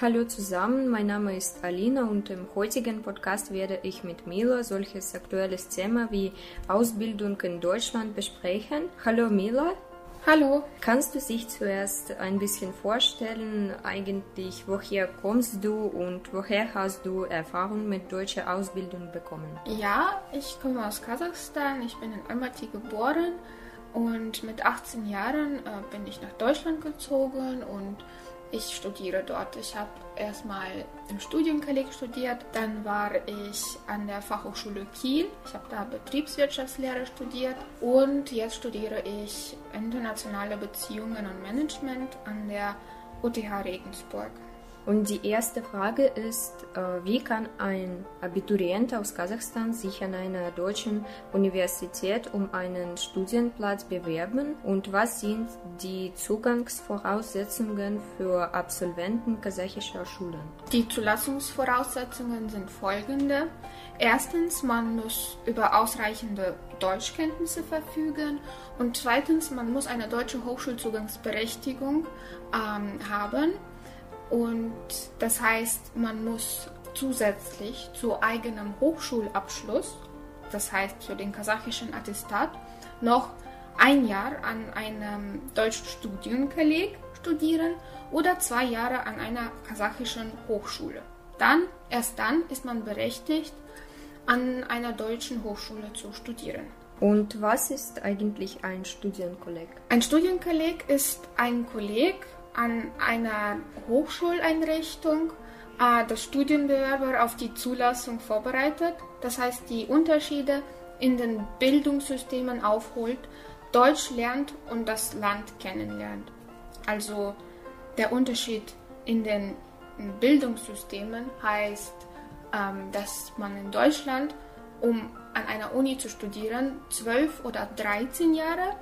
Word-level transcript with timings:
Hallo 0.00 0.24
zusammen, 0.24 0.88
mein 0.88 1.08
Name 1.08 1.36
ist 1.36 1.62
Alina 1.62 2.04
und 2.04 2.30
im 2.30 2.46
heutigen 2.54 3.02
Podcast 3.02 3.52
werde 3.52 3.80
ich 3.82 4.02
mit 4.02 4.26
Mila 4.26 4.64
solches 4.64 5.14
aktuelles 5.14 5.68
Thema 5.68 6.08
wie 6.10 6.32
Ausbildung 6.68 7.38
in 7.42 7.60
Deutschland 7.60 8.16
besprechen. 8.16 8.84
Hallo 9.04 9.28
Mila. 9.28 9.74
Hallo. 10.26 10.64
Kannst 10.80 11.14
du 11.14 11.18
dich 11.18 11.48
zuerst 11.48 12.12
ein 12.12 12.38
bisschen 12.38 12.72
vorstellen, 12.72 13.74
eigentlich 13.82 14.64
woher 14.66 15.06
kommst 15.06 15.62
du 15.62 15.74
und 15.74 16.32
woher 16.32 16.72
hast 16.72 17.04
du 17.04 17.24
Erfahrung 17.24 17.86
mit 17.86 18.10
deutscher 18.10 18.50
Ausbildung 18.50 19.12
bekommen? 19.12 19.50
Ja, 19.66 20.22
ich 20.32 20.56
komme 20.62 20.86
aus 20.86 21.02
Kasachstan, 21.02 21.82
ich 21.82 21.94
bin 21.96 22.14
in 22.14 22.20
Almaty 22.26 22.68
geboren 22.68 23.34
und 23.92 24.44
mit 24.44 24.64
18 24.64 25.10
Jahren 25.10 25.56
äh, 25.58 25.82
bin 25.90 26.06
ich 26.06 26.22
nach 26.22 26.32
Deutschland 26.38 26.80
gezogen 26.80 27.62
und 27.64 27.96
ich 28.52 28.74
studiere 28.74 29.22
dort. 29.24 29.56
Ich 29.56 29.76
habe 29.76 29.90
erstmal 30.16 30.84
im 31.08 31.20
Studienkolleg 31.20 31.92
studiert, 31.92 32.44
dann 32.52 32.84
war 32.84 33.12
ich 33.26 33.62
an 33.86 34.06
der 34.06 34.22
Fachhochschule 34.22 34.86
Kiel. 35.00 35.26
Ich 35.46 35.54
habe 35.54 35.64
da 35.70 35.84
Betriebswirtschaftslehre 35.84 37.06
studiert 37.06 37.56
und 37.80 38.30
jetzt 38.32 38.56
studiere 38.56 39.02
ich 39.02 39.56
internationale 39.72 40.56
Beziehungen 40.56 41.26
und 41.26 41.42
Management 41.42 42.16
an 42.24 42.48
der 42.48 42.76
UTH 43.22 43.64
Regensburg. 43.64 44.30
Und 44.86 45.10
die 45.10 45.26
erste 45.26 45.62
Frage 45.62 46.06
ist, 46.06 46.54
äh, 46.74 47.04
wie 47.04 47.22
kann 47.22 47.48
ein 47.58 48.04
Abiturient 48.22 48.94
aus 48.94 49.14
Kasachstan 49.14 49.74
sich 49.74 50.02
an 50.02 50.14
einer 50.14 50.50
deutschen 50.52 51.04
Universität 51.32 52.32
um 52.32 52.52
einen 52.54 52.96
Studienplatz 52.96 53.84
bewerben 53.84 54.54
und 54.64 54.92
was 54.92 55.20
sind 55.20 55.48
die 55.82 56.12
Zugangsvoraussetzungen 56.14 58.00
für 58.16 58.54
Absolventen 58.54 59.40
kasachischer 59.40 60.06
Schulen? 60.06 60.40
Die 60.72 60.88
Zulassungsvoraussetzungen 60.88 62.48
sind 62.48 62.70
folgende. 62.70 63.48
Erstens, 63.98 64.62
man 64.62 64.96
muss 64.96 65.36
über 65.44 65.78
ausreichende 65.78 66.54
Deutschkenntnisse 66.78 67.62
verfügen 67.62 68.40
und 68.78 68.96
zweitens, 68.96 69.50
man 69.50 69.72
muss 69.72 69.86
eine 69.86 70.08
deutsche 70.08 70.42
Hochschulzugangsberechtigung 70.42 72.06
ähm, 72.54 72.98
haben 73.10 73.52
und 74.30 74.72
das 75.18 75.40
heißt, 75.40 75.96
man 75.96 76.24
muss 76.24 76.68
zusätzlich 76.94 77.90
zu 77.94 78.22
eigenem 78.22 78.74
Hochschulabschluss, 78.80 79.96
das 80.52 80.72
heißt 80.72 81.02
für 81.02 81.16
den 81.16 81.32
kasachischen 81.32 81.92
Attestat, 81.94 82.50
noch 83.00 83.30
ein 83.78 84.06
Jahr 84.06 84.44
an 84.44 84.72
einem 84.74 85.40
deutschen 85.54 85.86
Studienkolleg 85.86 86.98
studieren 87.20 87.74
oder 88.10 88.38
zwei 88.38 88.64
Jahre 88.64 89.06
an 89.06 89.18
einer 89.18 89.50
kasachischen 89.66 90.32
Hochschule. 90.48 91.02
Dann, 91.38 91.62
erst 91.88 92.18
dann 92.18 92.42
ist 92.50 92.64
man 92.64 92.84
berechtigt, 92.84 93.54
an 94.26 94.64
einer 94.64 94.92
deutschen 94.92 95.42
Hochschule 95.42 95.92
zu 95.94 96.12
studieren. 96.12 96.66
Und 97.00 97.40
was 97.40 97.70
ist 97.70 98.02
eigentlich 98.02 98.62
ein 98.62 98.84
Studienkolleg? 98.84 99.68
Ein 99.88 100.02
Studienkolleg 100.02 100.84
ist 100.88 101.20
ein 101.36 101.66
Kolleg, 101.66 102.26
an 102.54 102.90
einer 102.98 103.58
Hochschuleinrichtung 103.88 105.32
äh, 105.78 106.04
das 106.06 106.22
Studienbewerber 106.24 107.24
auf 107.24 107.36
die 107.36 107.54
Zulassung 107.54 108.20
vorbereitet, 108.20 108.94
das 109.20 109.38
heißt 109.38 109.68
die 109.70 109.86
Unterschiede 109.86 110.62
in 110.98 111.16
den 111.16 111.46
Bildungssystemen 111.58 112.62
aufholt, 112.62 113.18
Deutsch 113.72 114.10
lernt 114.10 114.52
und 114.70 114.88
das 114.88 115.14
Land 115.14 115.58
kennenlernt. 115.60 116.30
Also 116.86 117.34
der 117.96 118.12
Unterschied 118.12 118.74
in 119.04 119.24
den 119.24 119.54
Bildungssystemen 120.18 121.26
heißt, 121.42 121.94
ähm, 122.52 122.90
dass 122.92 123.32
man 123.36 123.56
in 123.56 123.70
Deutschland, 123.70 124.34
um 124.80 125.10
an 125.34 125.46
einer 125.46 125.74
Uni 125.74 125.98
zu 125.98 126.08
studieren, 126.08 126.80
zwölf 126.90 127.44
oder 127.44 127.68
13 127.76 128.34
Jahre 128.34 128.74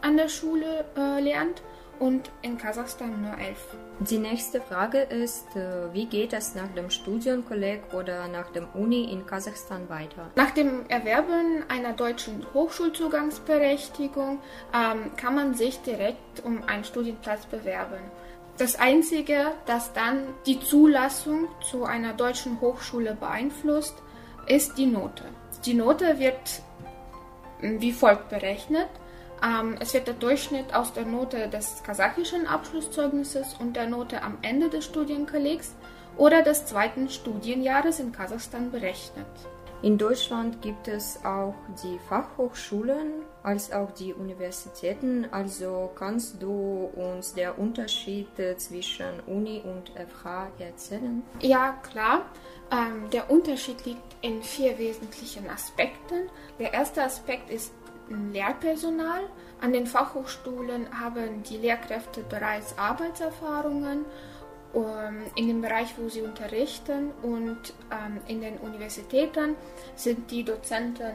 an 0.00 0.16
der 0.16 0.28
Schule 0.28 0.84
äh, 0.96 1.20
lernt 1.20 1.62
und 1.98 2.30
in 2.42 2.58
Kasachstan 2.58 3.22
nur 3.22 3.38
elf. 3.38 3.76
Die 4.00 4.18
nächste 4.18 4.60
Frage 4.60 4.98
ist, 4.98 5.46
äh, 5.56 5.92
wie 5.92 6.06
geht 6.06 6.32
es 6.32 6.54
nach 6.54 6.68
dem 6.74 6.90
Studienkolleg 6.90 7.82
oder 7.94 8.28
nach 8.28 8.50
dem 8.52 8.66
Uni 8.74 9.10
in 9.10 9.26
Kasachstan 9.26 9.88
weiter? 9.88 10.30
Nach 10.36 10.50
dem 10.50 10.86
Erwerben 10.88 11.64
einer 11.68 11.92
deutschen 11.92 12.46
Hochschulzugangsberechtigung 12.54 14.38
ähm, 14.74 15.10
kann 15.16 15.34
man 15.34 15.54
sich 15.54 15.80
direkt 15.80 16.44
um 16.44 16.62
einen 16.64 16.84
Studienplatz 16.84 17.46
bewerben. 17.46 17.98
Das 18.58 18.76
Einzige, 18.76 19.52
das 19.66 19.92
dann 19.92 20.28
die 20.46 20.60
Zulassung 20.60 21.48
zu 21.60 21.84
einer 21.84 22.14
deutschen 22.14 22.60
Hochschule 22.60 23.14
beeinflusst, 23.14 23.94
ist 24.46 24.78
die 24.78 24.86
Note. 24.86 25.24
Die 25.64 25.74
Note 25.74 26.18
wird 26.18 26.62
wie 27.60 27.92
folgt 27.92 28.28
berechnet. 28.28 28.88
Ähm, 29.42 29.76
es 29.80 29.92
wird 29.94 30.06
der 30.06 30.14
Durchschnitt 30.14 30.74
aus 30.74 30.92
der 30.92 31.04
Note 31.04 31.48
des 31.48 31.82
kasachischen 31.82 32.46
Abschlusszeugnisses 32.46 33.54
und 33.58 33.76
der 33.76 33.88
Note 33.88 34.22
am 34.22 34.38
Ende 34.42 34.68
des 34.68 34.84
Studienkollegs 34.84 35.74
oder 36.16 36.42
des 36.42 36.66
zweiten 36.66 37.08
Studienjahres 37.08 38.00
in 38.00 38.12
Kasachstan 38.12 38.70
berechnet. 38.70 39.26
In 39.82 39.98
Deutschland 39.98 40.62
gibt 40.62 40.88
es 40.88 41.22
auch 41.22 41.54
die 41.84 41.98
Fachhochschulen 42.08 43.22
als 43.42 43.70
auch 43.72 43.90
die 43.90 44.14
Universitäten. 44.14 45.26
Also 45.30 45.90
kannst 45.94 46.42
du 46.42 46.90
uns 46.94 47.34
der 47.34 47.58
Unterschied 47.58 48.28
zwischen 48.56 49.20
Uni 49.26 49.62
und 49.62 49.90
FH 49.90 50.48
erzählen? 50.58 51.22
Ja, 51.42 51.78
klar. 51.82 52.22
Ähm, 52.72 53.10
der 53.10 53.30
Unterschied 53.30 53.84
liegt 53.84 54.16
in 54.22 54.42
vier 54.42 54.78
wesentlichen 54.78 55.48
Aspekten. 55.50 56.30
Der 56.58 56.72
erste 56.72 57.02
Aspekt 57.02 57.50
ist 57.50 57.72
Lehrpersonal. 58.08 59.22
An 59.60 59.72
den 59.72 59.86
Fachhochschulen 59.86 60.86
haben 61.00 61.42
die 61.42 61.56
Lehrkräfte 61.56 62.22
bereits 62.22 62.78
Arbeitserfahrungen 62.78 64.04
ähm, 64.74 65.22
in 65.34 65.48
dem 65.48 65.62
Bereich, 65.62 65.94
wo 65.96 66.08
sie 66.08 66.20
unterrichten 66.20 67.10
und 67.22 67.74
ähm, 67.90 68.20
in 68.28 68.40
den 68.40 68.58
Universitäten 68.58 69.56
sind 69.94 70.30
die 70.30 70.44
Dozenten 70.44 71.12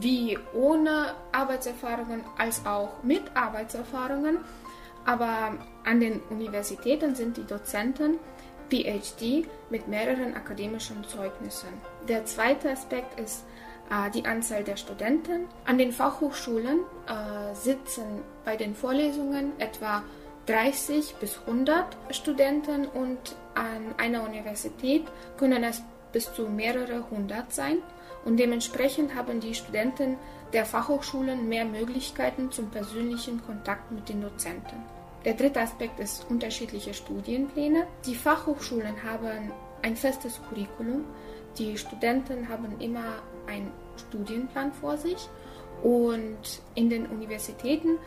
wie 0.00 0.38
ohne 0.54 1.14
Arbeitserfahrungen 1.32 2.24
als 2.36 2.64
auch 2.66 3.02
mit 3.02 3.22
Arbeitserfahrungen. 3.34 4.38
Aber 5.04 5.54
an 5.84 6.00
den 6.00 6.20
Universitäten 6.30 7.14
sind 7.14 7.36
die 7.36 7.44
Dozenten 7.46 8.18
PhD 8.70 9.46
mit 9.70 9.88
mehreren 9.88 10.34
akademischen 10.34 11.02
Zeugnissen. 11.04 11.68
Der 12.06 12.26
zweite 12.26 12.70
Aspekt 12.70 13.18
ist 13.18 13.44
die 14.14 14.24
Anzahl 14.24 14.64
der 14.64 14.76
Studenten. 14.76 15.46
An 15.64 15.78
den 15.78 15.92
Fachhochschulen 15.92 16.80
äh, 17.06 17.54
sitzen 17.54 18.22
bei 18.44 18.56
den 18.56 18.74
Vorlesungen 18.74 19.52
etwa 19.58 20.02
30 20.46 21.16
bis 21.20 21.38
100 21.46 21.96
Studenten 22.10 22.86
und 22.86 23.36
an 23.54 23.94
einer 23.98 24.22
Universität 24.22 25.04
können 25.36 25.62
es 25.64 25.82
bis 26.12 26.32
zu 26.32 26.48
mehrere 26.48 27.08
hundert 27.10 27.52
sein. 27.52 27.78
Und 28.24 28.38
dementsprechend 28.38 29.14
haben 29.14 29.40
die 29.40 29.54
Studenten 29.54 30.16
der 30.52 30.64
Fachhochschulen 30.64 31.48
mehr 31.48 31.64
Möglichkeiten 31.64 32.50
zum 32.50 32.70
persönlichen 32.70 33.44
Kontakt 33.44 33.92
mit 33.92 34.08
den 34.08 34.22
Dozenten. 34.22 34.82
Der 35.24 35.34
dritte 35.34 35.60
Aspekt 35.60 36.00
ist 36.00 36.26
unterschiedliche 36.30 36.94
Studienpläne. 36.94 37.86
Die 38.06 38.14
Fachhochschulen 38.14 39.02
haben 39.04 39.52
ein 39.82 39.96
festes 39.96 40.40
Curriculum. 40.48 41.04
Die 41.58 41.76
Studenten 41.76 42.48
haben 42.48 42.80
immer 42.80 43.20
einen 43.48 43.72
Studienplan 44.08 44.72
vor 44.72 44.96
sich 44.96 45.28
und 45.82 46.60
in 46.74 46.90
den 46.90 47.06
Universitäten 47.06 47.98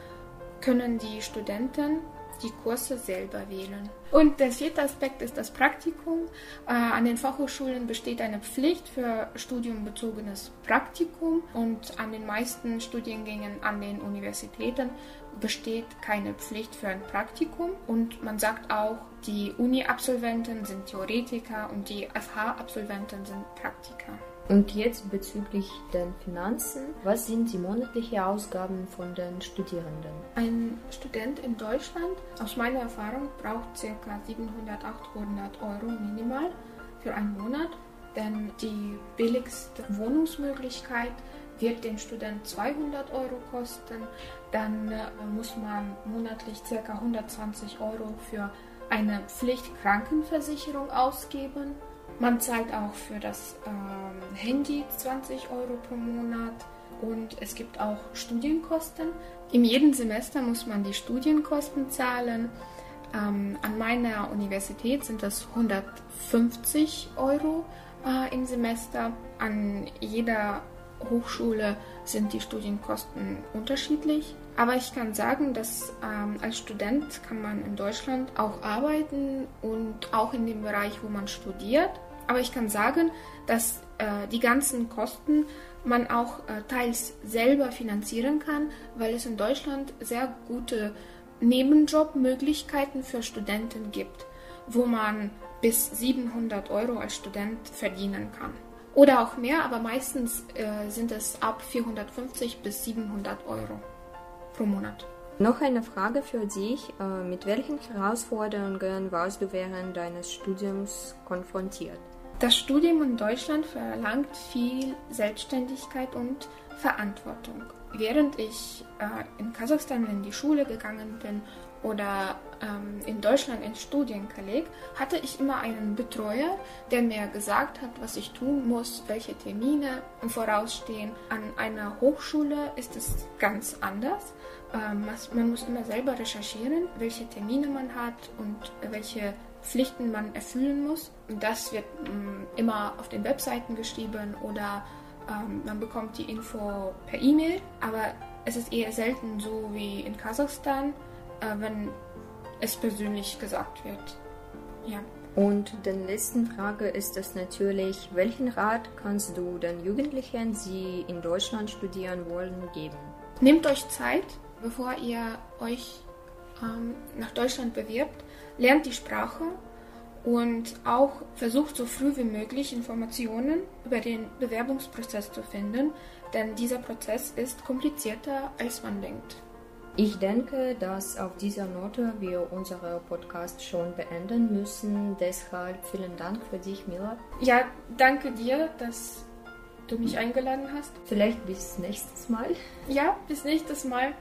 können 0.62 1.00
die 1.00 1.22
Studenten 1.22 2.00
die 2.44 2.52
Kurse 2.64 2.98
selber 2.98 3.48
wählen. 3.50 3.90
Und 4.12 4.40
der 4.40 4.52
vierte 4.52 4.82
Aspekt 4.82 5.22
ist 5.22 5.38
das 5.38 5.52
Praktikum. 5.52 6.22
Äh, 6.68 6.74
an 6.74 7.06
den 7.06 7.18
Fachhochschulen 7.18 7.88
besteht 7.88 8.22
eine 8.22 8.40
Pflicht 8.40 8.88
für 8.88 9.30
studiumbezogenes 9.36 10.52
Praktikum 10.66 11.44
und 11.54 12.00
an 12.00 12.12
den 12.12 12.26
meisten 12.26 12.82
Studiengängen 12.82 13.64
an 13.64 13.80
den 13.80 14.02
Universitäten 14.02 14.90
besteht 15.40 15.86
keine 16.02 16.34
Pflicht 16.34 16.76
für 16.76 16.88
ein 16.88 17.02
Praktikum. 17.02 17.72
Und 17.88 18.22
man 18.24 18.40
sagt 18.40 18.72
auch, 18.72 18.98
die 19.26 19.54
Uni-Absolventen 19.58 20.66
sind 20.66 20.88
Theoretiker 20.88 21.70
und 21.72 21.90
die 21.90 22.08
FH-Absolventen 22.08 23.26
sind 23.26 23.46
Praktiker. 23.56 24.18
Und 24.50 24.74
jetzt 24.76 25.10
bezüglich 25.10 25.70
den 25.94 26.14
Finanzen, 26.26 26.94
was 27.04 27.28
sind 27.28 27.54
die 27.54 27.58
monatlichen 27.58 28.20
Ausgaben 28.20 28.88
von 28.88 29.16
den 29.16 29.42
Studierenden? 29.42 30.12
Ein 30.36 30.80
Student 30.90 31.40
in 31.40 31.56
Deutschland, 31.58 32.18
aus 32.42 32.58
meiner 32.58 32.82
Erfahrung, 32.82 33.30
braucht 33.42 33.80
ca. 33.80 34.20
700, 34.28 34.84
800 34.84 35.62
Euro 35.62 35.92
minimal 35.92 36.50
für 37.02 37.14
einen 37.14 37.38
Monat, 37.38 37.70
denn 38.16 38.52
die 38.62 38.98
billigste 39.16 39.84
Wohnungsmöglichkeit 39.90 41.14
wird 41.60 41.84
den 41.84 41.98
Student 41.98 42.46
200 42.46 43.12
Euro 43.14 43.40
kosten. 43.52 44.04
Dann 44.52 44.92
äh, 44.92 45.06
muss 45.34 45.56
man 45.56 45.96
monatlich 46.06 46.62
ca. 46.64 46.94
120 46.94 47.80
Euro 47.80 48.14
für 48.30 48.52
eine 48.90 49.22
Pflichtkrankenversicherung 49.28 50.90
ausgeben. 50.90 51.76
Man 52.22 52.40
zahlt 52.40 52.72
auch 52.72 52.94
für 52.94 53.20
das 53.20 53.56
ähm, 53.66 54.36
Handy 54.36 54.84
20 54.96 55.50
Euro 55.50 55.80
pro 55.90 55.96
Monat 55.96 56.54
und 57.02 57.42
es 57.42 57.56
gibt 57.56 57.80
auch 57.80 57.98
Studienkosten. 58.14 59.08
In 59.52 59.66
jedem 59.66 59.92
Semester 59.92 60.44
muss 60.44 60.68
man 60.68 60.84
die 60.84 60.94
Studienkosten 60.94 61.90
zahlen. 61.90 62.52
Ähm, 63.16 63.58
an 63.64 63.76
meiner 63.80 64.30
Universität 64.32 65.04
sind 65.04 65.24
das 65.24 65.48
150 65.56 67.10
Euro 67.16 67.66
äh, 68.06 68.32
im 68.32 68.46
Semester. 68.46 69.14
An 69.40 69.88
jeder 70.00 70.62
Hochschule 71.10 71.76
sind 72.06 72.34
die 72.34 72.40
Studienkosten 72.40 73.38
unterschiedlich. 73.56 74.36
Aber 74.58 74.76
ich 74.76 74.94
kann 74.94 75.16
sagen, 75.16 75.56
dass 75.56 75.92
ähm, 76.04 76.38
als 76.44 76.60
Student 76.60 77.24
kann 77.28 77.42
man 77.42 77.66
in 77.66 77.76
Deutschland 77.76 78.30
auch 78.38 78.62
arbeiten 78.62 79.48
und 79.64 80.14
auch 80.14 80.36
in 80.36 80.46
dem 80.46 80.62
Bereich, 80.62 81.00
wo 81.02 81.10
man 81.10 81.28
studiert. 81.28 81.90
Aber 82.28 82.40
ich 82.40 82.54
kann 82.54 82.70
sagen, 82.70 83.12
dass 83.48 83.82
äh, 83.98 84.28
die 84.32 84.40
ganzen 84.40 84.90
Kosten 84.90 85.46
man 85.84 86.10
auch 86.10 86.40
äh, 86.48 86.62
teils 86.68 87.14
selber 87.24 87.72
finanzieren 87.72 88.40
kann, 88.40 88.70
weil 88.96 89.16
es 89.16 89.26
in 89.26 89.38
Deutschland 89.38 89.94
sehr 90.00 90.34
gute 90.48 90.94
Nebenjobmöglichkeiten 91.40 93.04
für 93.04 93.24
Studenten 93.24 93.92
gibt, 93.92 94.26
wo 94.68 94.86
man 94.86 95.32
bis 95.62 95.92
700 96.00 96.70
Euro 96.70 96.98
als 96.98 97.16
Student 97.16 97.68
verdienen 97.68 98.32
kann. 98.38 98.54
Oder 98.94 99.22
auch 99.22 99.38
mehr, 99.38 99.64
aber 99.64 99.80
meistens 99.80 100.44
äh, 100.54 100.90
sind 100.90 101.12
es 101.12 101.42
ab 101.42 101.62
450 101.62 102.62
bis 102.62 102.84
700 102.84 103.48
Euro 103.48 103.80
pro 104.54 104.66
Monat. 104.66 105.06
Noch 105.40 105.62
eine 105.62 105.82
Frage 105.82 106.22
für 106.22 106.46
dich. 106.46 106.94
Äh, 107.00 107.24
mit 107.24 107.46
welchen 107.46 107.80
Herausforderungen 107.80 109.12
warst 109.12 109.42
du 109.42 109.52
während 109.52 109.96
deines 109.96 110.32
Studiums 110.32 111.16
konfrontiert? 111.26 112.00
Das 112.42 112.58
Studium 112.58 113.04
in 113.04 113.18
Deutschland 113.18 113.68
verlangt 113.68 114.36
viel 114.36 114.96
Selbstständigkeit 115.12 116.16
und 116.16 116.50
Verantwortung. 116.78 117.62
Während 117.94 118.40
ich 118.40 118.84
äh, 118.98 119.06
in 119.38 119.54
Kasachstan 119.54 120.08
in 120.08 120.24
die 120.24 120.34
Schule 120.34 120.66
gegangen 120.66 121.20
bin 121.22 121.44
oder 121.84 122.40
ähm, 122.64 123.00
in 123.06 123.22
Deutschland 123.22 123.64
ins 123.64 123.84
Studienkolleg, 123.84 124.66
hatte 124.96 125.18
ich 125.18 125.40
immer 125.40 125.60
einen 125.60 125.96
Betreuer, 125.96 126.58
der 126.90 127.04
mir 127.04 127.28
gesagt 127.28 127.80
hat, 127.80 127.92
was 128.02 128.18
ich 128.18 128.32
tun 128.32 128.68
muss, 128.68 129.04
welche 129.06 129.36
Termine 129.36 130.02
im 130.24 130.32
Voraus 130.32 130.78
stehen. 130.78 131.12
An 131.30 131.44
einer 131.58 132.02
Hochschule 132.02 132.72
ist 132.76 132.96
es 132.96 133.28
ganz 133.38 133.78
anders. 133.82 134.34
Ähm, 134.74 135.06
man 135.36 135.52
muss 135.52 135.68
immer 135.68 135.84
selber 135.84 136.18
recherchieren, 136.18 136.88
welche 136.98 137.30
Termine 137.30 137.68
man 137.68 137.94
hat 137.94 138.32
und 138.40 138.58
welche 138.90 139.36
Pflichten 139.62 140.12
man 140.12 140.34
erfüllen 140.36 140.88
muss. 140.88 141.12
Das 141.40 141.72
wird 141.72 141.86
ähm, 142.06 142.48
immer 142.56 142.94
auf 143.00 143.10
den 143.10 143.24
Webseiten 143.24 143.76
geschrieben 143.76 144.36
oder 144.44 144.84
ähm, 145.30 145.62
man 145.66 145.80
bekommt 145.80 146.18
die 146.18 146.30
Info 146.30 146.94
per 147.08 147.22
E-Mail. 147.22 147.62
Aber 147.80 148.14
es 148.46 148.56
ist 148.56 148.74
eher 148.74 148.92
selten 148.92 149.40
so 149.40 149.70
wie 149.72 150.02
in 150.02 150.18
Kasachstan, 150.18 150.94
äh, 151.42 151.46
wenn 151.60 151.90
es 152.60 152.76
persönlich 152.76 153.40
gesagt 153.40 153.84
wird. 153.86 154.18
Ja. 154.86 155.00
Und 155.36 155.74
die 155.86 155.92
letzte 155.92 156.46
Frage 156.46 156.88
ist 156.88 157.16
es 157.16 157.36
natürlich, 157.36 158.10
welchen 158.14 158.50
Rat 158.50 158.90
kannst 159.02 159.38
du 159.38 159.58
den 159.60 159.84
Jugendlichen, 159.86 160.58
die 160.66 161.06
in 161.08 161.22
Deutschland 161.22 161.70
studieren 161.70 162.30
wollen, 162.30 162.54
geben? 162.74 162.98
Nehmt 163.40 163.66
euch 163.66 163.88
Zeit, 163.88 164.26
bevor 164.62 164.98
ihr 164.98 165.38
euch 165.62 166.02
ähm, 166.62 166.96
nach 167.18 167.32
Deutschland 167.32 167.74
bewirbt 167.74 168.24
lernt 168.58 168.86
die 168.86 168.94
Sprache 168.94 169.44
und 170.24 170.76
auch 170.86 171.12
versucht 171.36 171.76
so 171.76 171.86
früh 171.86 172.16
wie 172.16 172.24
möglich 172.24 172.74
Informationen 172.74 173.62
über 173.86 174.00
den 174.00 174.28
Bewerbungsprozess 174.40 175.32
zu 175.32 175.42
finden, 175.42 175.92
denn 176.34 176.56
dieser 176.56 176.78
Prozess 176.78 177.32
ist 177.36 177.64
komplizierter, 177.66 178.52
als 178.60 178.84
man 178.84 179.02
denkt. 179.02 179.42
Ich 179.98 180.20
denke, 180.20 180.76
dass 180.80 181.18
auf 181.18 181.36
dieser 181.36 181.66
Note 181.66 182.14
wir 182.20 182.52
unseren 182.54 183.04
Podcast 183.10 183.62
schon 183.62 183.94
beenden 183.96 184.54
müssen. 184.54 185.18
Deshalb 185.20 185.86
vielen 185.86 186.16
Dank 186.16 186.42
für 186.50 186.60
dich, 186.60 186.88
Mila. 186.88 187.18
Ja, 187.42 187.64
danke 187.98 188.32
dir, 188.32 188.70
dass 188.78 189.26
du 189.88 189.98
mich 189.98 190.18
eingeladen 190.18 190.68
hast. 190.74 190.94
Vielleicht 191.06 191.46
bis 191.46 191.78
nächstes 191.78 192.30
Mal. 192.30 192.56
Ja, 192.88 193.18
bis 193.28 193.44
nächstes 193.44 193.84
Mal. 193.84 194.14